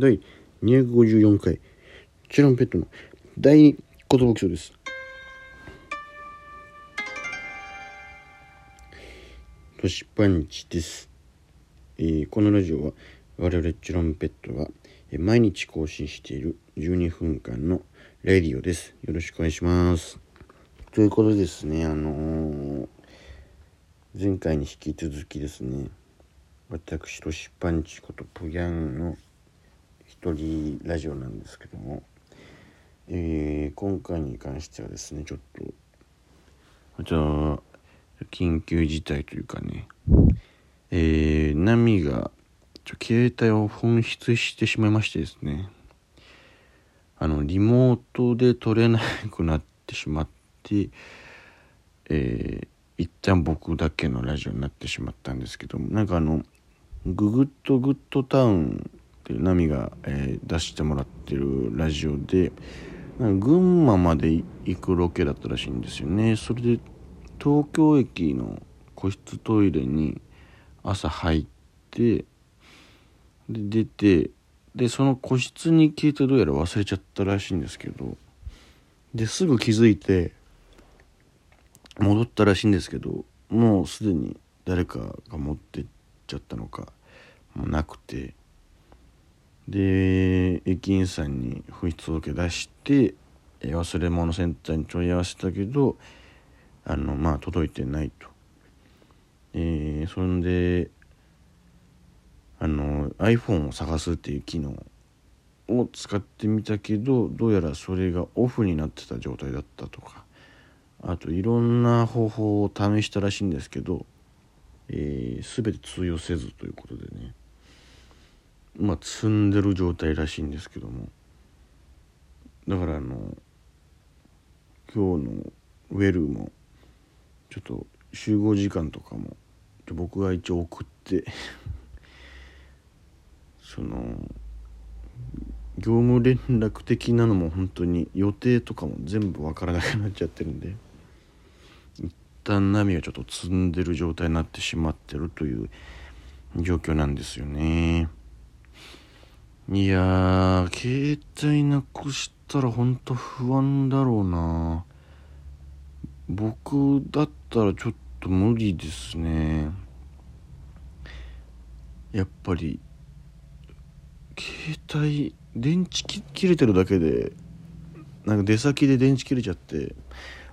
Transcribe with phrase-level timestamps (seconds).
[0.00, 0.18] 第
[0.62, 1.60] 254回
[2.30, 2.86] チュランペットの
[3.38, 3.76] 第二
[4.08, 4.72] 言葉基礎です。
[9.78, 11.10] トシパンチです、
[11.98, 12.92] えーこのラジオは
[13.36, 14.68] 我々チュランペットが
[15.18, 17.82] 毎日更新している12分間の
[18.22, 18.94] レディオです。
[19.06, 20.18] よろしくお願いします。
[20.92, 22.88] ということでですねあのー
[24.18, 25.88] 前回に引き続きですね
[26.70, 29.18] 私トシパンチことプギャンの
[30.22, 32.02] 一人ラジオなんですけども、
[33.08, 35.38] えー今回に関してはですねちょっ
[36.98, 37.58] とじゃあ
[38.30, 39.88] 緊急事態というかね
[40.90, 42.30] えー、ナミが
[42.84, 45.70] ちょ携帯を紛失してしまいましてですね
[47.18, 50.28] あのリモートで撮れなくなってしまっ
[50.62, 50.90] て
[52.10, 52.68] えー
[52.98, 56.42] 一旦僕だけのラジオになってしまったんですけどもなんかあの
[57.06, 58.90] ググッドグッドタウン
[59.30, 62.50] っていうナミが、えー出してもらってるラジオで
[63.18, 66.34] 群馬まで行くロケだったらしいんですよね。
[66.34, 66.80] それで
[67.38, 68.60] 東京駅の
[68.96, 70.20] 個室トイレに
[70.82, 71.46] 朝入っ
[71.90, 72.24] てで
[73.48, 74.30] 出て
[74.74, 78.16] でその個室に携帯どうやら忘れちゃったらしいんですけど
[79.14, 80.32] ですぐ気づいて
[81.98, 85.86] 戻ったらしいんですけどもうすでに誰かが持ってっ
[86.26, 86.92] ちゃったのか
[87.54, 88.34] もなくて
[89.70, 93.14] で駅員さんに紛失届出して
[93.62, 95.96] 忘れ物センターに問い合わせたけど
[96.84, 98.28] あのまあ届いてないと。
[99.54, 100.90] えーそんで
[102.58, 104.74] あの iPhone を探すっていう機能
[105.68, 110.24] を使ってみたけどどうやらそれがオフになってた状態だったとか
[111.02, 114.04] あといろんな方法を試したらしいんですけど、
[114.88, 117.34] えー全て通用せずということでね
[118.78, 121.08] まあ積んでる状態らしいんですけども。
[122.68, 123.36] だからあの
[124.94, 125.52] 今日の
[125.90, 126.52] ウェルも
[127.48, 129.36] ちょっと集合時間とかも
[129.92, 131.24] 僕が一応送って
[133.60, 133.98] その
[135.78, 140.76] 業務連絡的なのも本当に予定とかも全部わからなくなっちゃってるんで
[141.98, 142.14] 一
[142.44, 145.68] 旦波がちょっと積んでる状態になってしまってるという
[146.56, 148.08] 状況なんですよね。
[149.72, 154.84] いやー携帯なくしたら本当不安だろうな。
[156.28, 159.70] 僕だったらちょっと無理ですね。
[162.10, 162.80] やっぱり
[164.36, 167.30] 携帯電池切れてるだけで
[168.24, 169.94] なんか出先で電池切れちゃって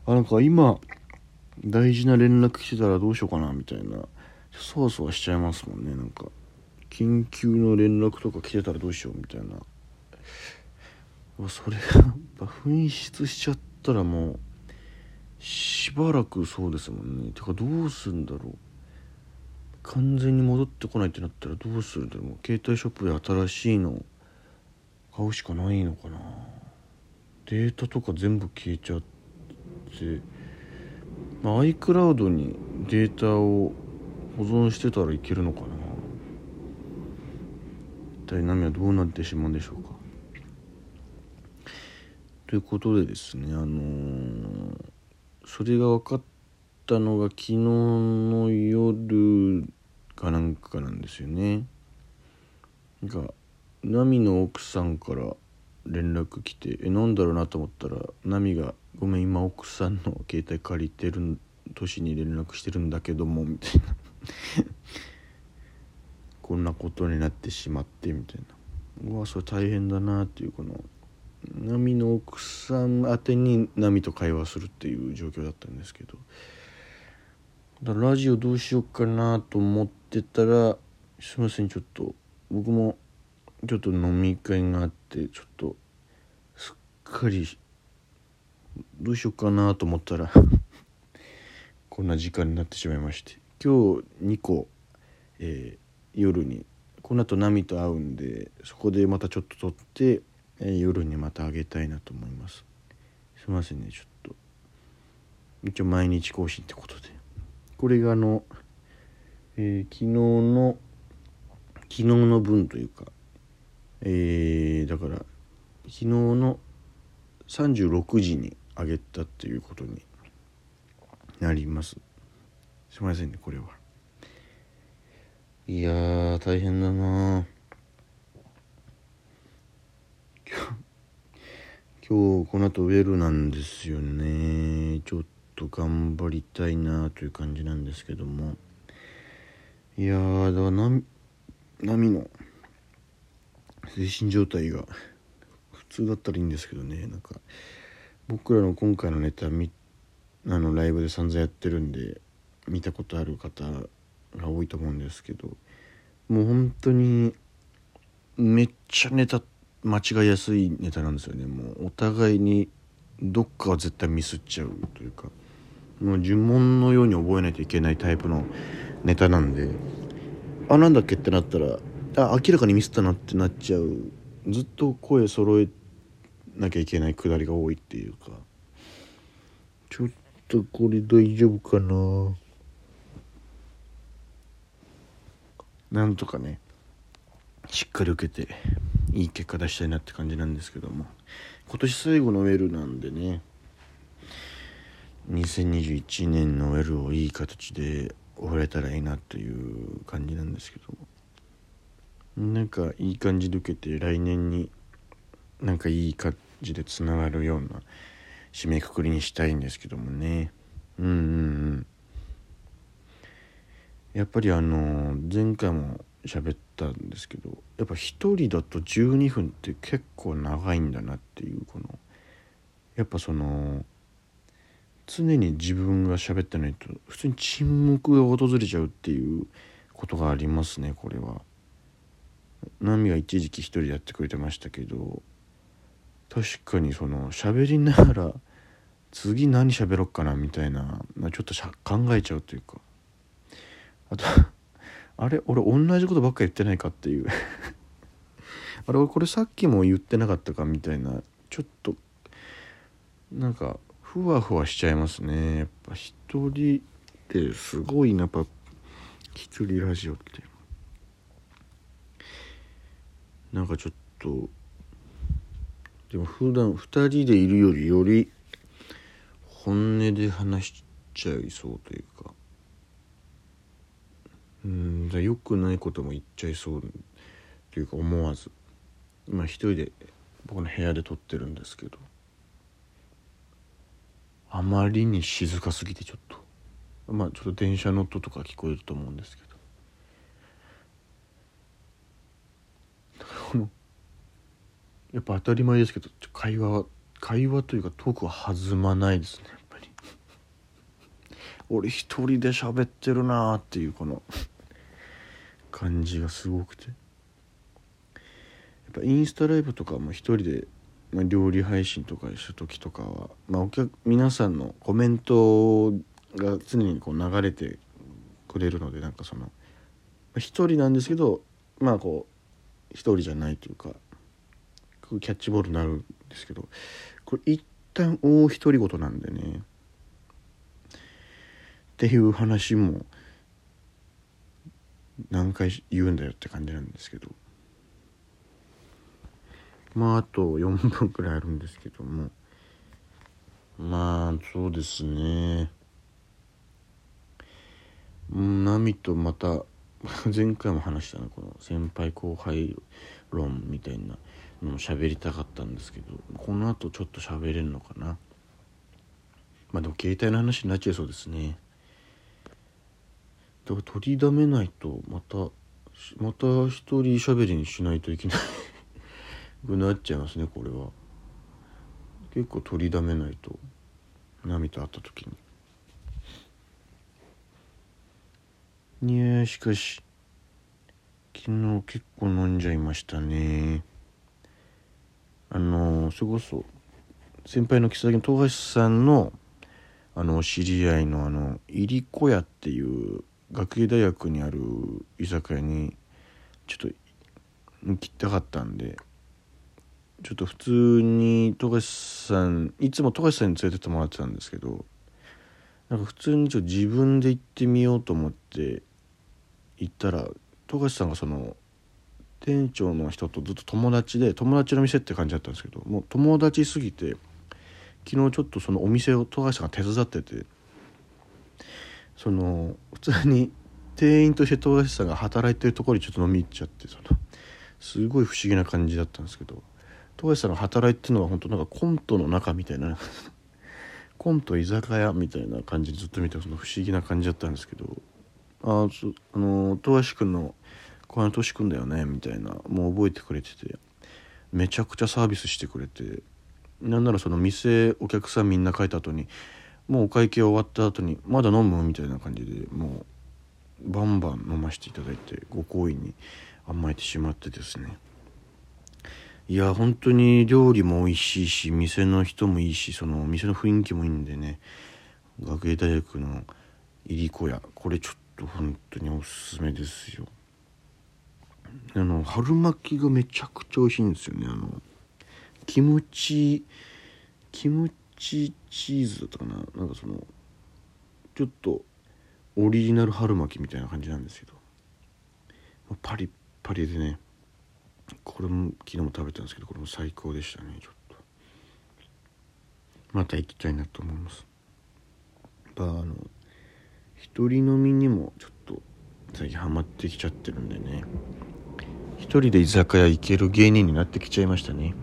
[0.06, 0.78] あなんか今
[1.66, 3.98] 大事な連絡来てたらどうしようかなみたいな
[4.52, 6.26] そわそわしちゃいますもんねなんか。
[6.90, 9.56] 緊急の連絡とか来てたらどうしようみたいな。
[11.40, 14.40] うわそれが紛失しちゃったらもう
[15.40, 17.32] しばらくそうですもんね。
[17.32, 18.58] てかどうすんだろう。
[19.84, 24.04] 完全に戻ってこないってなったらどうするんだろう携帯ショップで新しいの
[25.16, 26.18] 買うしかないのかな。
[27.46, 29.06] データとか全部消えちゃって、
[31.42, 32.56] まあ、iCloud に
[32.90, 33.72] データを
[34.38, 35.77] 保存してたらいけるのかな。
[38.28, 39.90] 体何はどうなってしまうんでしょうか？
[42.48, 44.86] ということでですねあのー
[45.50, 46.22] それが分かっ
[46.86, 49.64] たのが昨日の夜
[50.14, 51.66] かなんかなんですよね。
[53.02, 53.34] なんか
[53.82, 55.36] ナミの奥さんから
[55.86, 57.96] 連絡来てえなんだろうなと思ったら
[58.26, 61.40] ナミが「ごめん今奥さんの携帯借りてる
[61.74, 63.96] 年に連絡してるんだけども」みたいな。
[66.48, 68.42] こんなことになってしまってみたい
[69.04, 69.12] な。
[69.12, 70.82] うわそれ大変だなっていうこの
[71.54, 76.18] ナミの奥さん宛てにナミと会話するっていう状況だったんですけど。
[77.84, 80.78] だラジオどうしようかなと思ってたら
[81.20, 82.16] すいませんちょっと
[82.50, 82.98] 僕も
[83.68, 85.76] ちょっと飲み会があってちょっと
[86.56, 87.46] すっかり
[89.00, 90.32] どうしようかなと思ったら
[91.90, 93.38] こんな時間になってしまいまして。
[93.64, 94.68] 今日2個、
[95.40, 95.87] えー
[96.18, 96.66] 夜に。
[97.04, 100.22] この後ナミと会うんでそこでまたちょっと撮って、
[100.60, 102.66] え夜にまたあげたいなと思います。
[103.38, 104.36] すいませんねちょっと。
[105.64, 107.10] 一応毎日更新ってことで。
[107.78, 108.44] これがあの、
[109.56, 110.78] えー昨日の
[111.84, 113.06] 昨日の分というか
[114.02, 115.18] えーだから
[115.86, 116.60] 昨日の
[117.48, 120.02] 36時にあげたっていうことに
[121.40, 121.96] なります。
[122.90, 123.87] すいませんねこれは。
[125.70, 127.46] いやー大変だな。
[132.08, 135.02] 今日この後ウェルなんですよね。
[135.04, 135.24] ちょっ
[135.58, 138.56] と頑張りたいなという感じなんですけども。
[139.98, 141.04] いやーだから波
[141.82, 142.30] 波の
[143.94, 144.86] 精神状態が
[145.74, 147.08] 普通だったらいいんですけどね。
[147.08, 147.42] なんか
[148.30, 149.70] 僕らの今回のネタみ
[150.48, 152.22] あのライブで散々やってるんで
[152.70, 153.66] 見たことある方
[154.38, 155.50] が多いと思うんですけど
[156.30, 157.34] もう本当に
[158.38, 159.42] めっちゃネタ
[159.84, 161.46] 間違いやすいネタなんですよね。
[161.46, 162.68] もうお互いに
[163.22, 165.30] どっかは絶対ミスっちゃうというか
[166.02, 168.44] もう呪文のように覚えないといけないタイプの
[169.04, 169.70] ネタなんで
[170.70, 171.80] あなんだっけってなったら
[172.18, 174.12] あ明らかにミスったなってなっちゃう。
[174.48, 175.68] ずっと声揃え
[176.56, 178.32] なきゃいけないくだりが多いっていうか
[179.90, 180.10] ちょっ
[180.48, 182.36] とこれ大丈夫かな。
[185.92, 186.60] なんとかね
[187.70, 188.56] しっかり受けて
[189.14, 191.06] いい結果出したいなって感じなんですけども。
[191.70, 193.42] 今年最後のウェルなんでね
[195.30, 202.54] 2021年のウェルをいい形で終われたらいいなという感じなんですけども。
[202.54, 204.70] なんかいい感じで受けて来年に
[205.60, 207.82] なんかいい感じでつながるような
[208.54, 210.52] 締めくくりにしたいんですけどもね。
[211.00, 211.18] うんうん。
[214.18, 222.00] やっぱりあの前回も喋ったんですけどやっぱ一人だと12分って結構長いんだなっていうこの
[222.96, 223.86] やっぱその
[225.06, 229.46] 常に自分が喋ってないと普通に沈黙が訪れちゃうっていう
[229.94, 231.42] ことがありますねこれは。
[232.82, 235.22] ナミは一時期一人でやってくれてましたけど
[236.28, 238.34] 確かにその喋りながら
[239.12, 241.54] 次何喋ろっかなみたいなちょっと
[241.84, 242.82] 考えちゃうというか
[244.10, 244.24] あと
[245.18, 247.28] あれ俺同じことばっか言ってないかっていう。
[248.86, 251.22] あれ俺これさっきも言ってなかったかみたいな。
[251.50, 251.96] ちょっと
[253.32, 255.58] なんかふわふわしちゃいますね。
[255.60, 256.82] やっぱ一人っ
[257.28, 258.46] てすごいなやっぱ
[259.34, 260.44] 一人ラジオって。
[263.52, 264.50] なんかちょっと
[266.12, 268.32] でも普段2人でいるよりより
[269.46, 272.37] 本音で話しちゃいそうというか。
[274.66, 276.84] うん良くないことも言っちゃいそう
[277.72, 278.52] というか思わず。
[279.28, 279.92] 今一人で
[280.46, 281.98] 僕の部屋で撮ってるんですけど。
[284.50, 287.14] あまりに静かすぎてちょっと。
[287.14, 289.48] まあちょっと電車の音とか聞こえると思うんですけど。
[293.52, 293.70] こ の
[295.14, 296.86] やっぱ当たり前ですけど会話
[297.20, 299.57] 会話というかトークは弾まないですね。
[301.70, 304.22] 俺一人で喋ってるなーっていうこの
[305.72, 306.88] 感じがすごくて。
[306.88, 306.94] やっ
[308.94, 310.68] ぱインスタライブとかも一人で、
[311.12, 315.92] まあ、料理配信とかした時とかは、まあ、お客皆さんのコメント
[316.36, 317.78] が常にこう流れて
[318.48, 319.52] くれるのでなんかその
[320.38, 321.42] 一人なんですけど
[321.80, 323.90] まあこう一人じゃないというか
[325.10, 326.68] キャッチボールになるんですけど
[327.26, 329.62] これ一旦大独り言なんでね。
[331.98, 333.04] っていう話も
[335.32, 337.28] 何回言うんだよって感じなんですけど。
[339.96, 342.30] まああと4分くらいあるんですけども。
[343.80, 345.72] まあそうですね。
[348.30, 349.64] 波とまた
[350.26, 352.76] 前回も話したのこの先輩後輩
[353.32, 354.20] 論みたいな
[354.62, 358.20] のも喋りたかったんですけどこのあとちょっと喋れるのかな。
[359.72, 361.58] まあでも携帯の話になっちゃいそうですね。
[363.68, 365.38] だから取りだめないとまた
[366.18, 368.38] また一人喋りにしないといけない。
[369.68, 370.90] くなっちゃいますねこれは。
[372.34, 373.60] 結構取りだめないと
[374.46, 375.28] 波と会った時
[379.02, 379.12] に。
[379.14, 380.02] いやしかし
[381.36, 383.84] 昨日結構飲んじゃいましたね。
[385.50, 386.64] あのそれこそ
[387.46, 389.34] 先輩の木更木の富樫さんの
[390.16, 394.60] あの知り合いのあの入り子屋っていう学芸大学にある
[395.18, 395.96] 居酒屋に
[396.68, 396.98] ちょっと
[397.86, 398.98] 行きたかったんで
[400.24, 404.86] ちょっと普通に富樫さんいつも富樫さんに連れてってもらってたんですけど
[405.90, 408.82] なんか普通にちょっと自分で行ってみようと思って
[409.78, 410.28] 行ったら
[410.66, 411.56] 富樫さんがその
[412.40, 417.16] 店長の人とずっと友達で友達の店って感じだったんですけどもう友達すぎて
[418.10, 420.46] 昨日ちょっとそのお店を富樫さんが手伝ってて
[422.18, 423.52] その普通に
[423.96, 427.18] 店員として富樫さんが働いてるところにちょっと飲み行っちゃってその
[427.80, 429.64] すごい不思議な感じだったんですけど。
[430.20, 432.98] 東さんが働いてるのは本当なんかコントの中みたいな。
[434.18, 438.02] コント居酒屋みたいな感じでずっと見てその不思議な感じだったんですけど。
[438.64, 440.56] あそあの東橋君の
[441.08, 442.58] 小林俊君だよねみたいな。
[442.68, 443.78] もう覚えてくれてて。
[444.52, 446.24] めちゃくちゃサービスしてくれて。
[446.82, 449.28] なんならその店お客さんみんな帰った後に
[449.88, 453.06] もうお会計終わった後にまだ飲むみたいな感じでも
[453.86, 456.14] うバンバン飲ませていただいてご好意に
[456.68, 457.98] 甘えてしまってですね。
[459.50, 464.60] いや本当に料理も美味しいし店の人もいいしその店の雰囲気もいいんでね。
[465.42, 466.44] 学芸大学の
[467.06, 470.26] 入り子屋これちょっと本当におすすめですよ。
[471.94, 474.48] あの春巻きがめちゃくちゃ美味しいんですよね。
[474.50, 474.82] あの
[475.66, 476.66] キムチ
[477.52, 479.56] キムチチーズだったかな？
[479.76, 480.26] なんかその
[481.36, 481.82] ちょっと
[482.56, 484.54] オリジナル春巻きみたいな感じなんですけど。
[486.02, 486.30] パリッ
[486.64, 487.18] パリでね。
[488.24, 491.16] これも昨日も食べたんですけどこれも最高でしたねちょっと。
[493.14, 494.46] また行きたいなと思います。
[495.66, 496.16] やっぱあの
[497.16, 498.82] 一人飲みにもちょっと
[499.34, 501.04] 最近ハマってきちゃってるんでね。
[502.18, 504.96] 一人で居酒屋行ける芸人になってきちゃいましたね。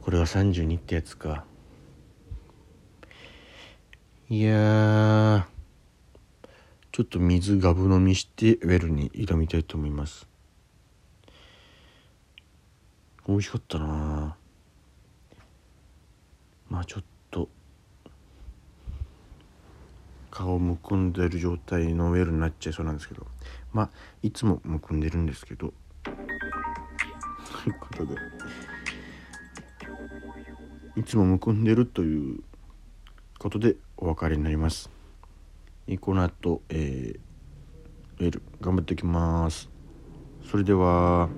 [0.00, 1.44] これは32ってやつか。
[4.30, 5.48] いや
[6.92, 10.28] ちょっと水ガブ飲みしてウェルに挑みたいと思います。
[13.26, 14.36] 美味しかったな
[16.68, 17.48] まあちょっと。
[20.30, 23.26] 顔むくんでる状態のウェルになっちゃいそうなんですけど。
[23.72, 23.90] まあ
[24.22, 25.72] いつもむくんでるんですけど。
[26.04, 26.12] とい
[27.70, 28.14] うことで。
[30.96, 32.40] いつもむくんでるという
[33.38, 34.90] ことでお別れになります。
[36.00, 39.70] この後、えー、ウェル頑張っていきます。
[40.50, 41.28] それでは。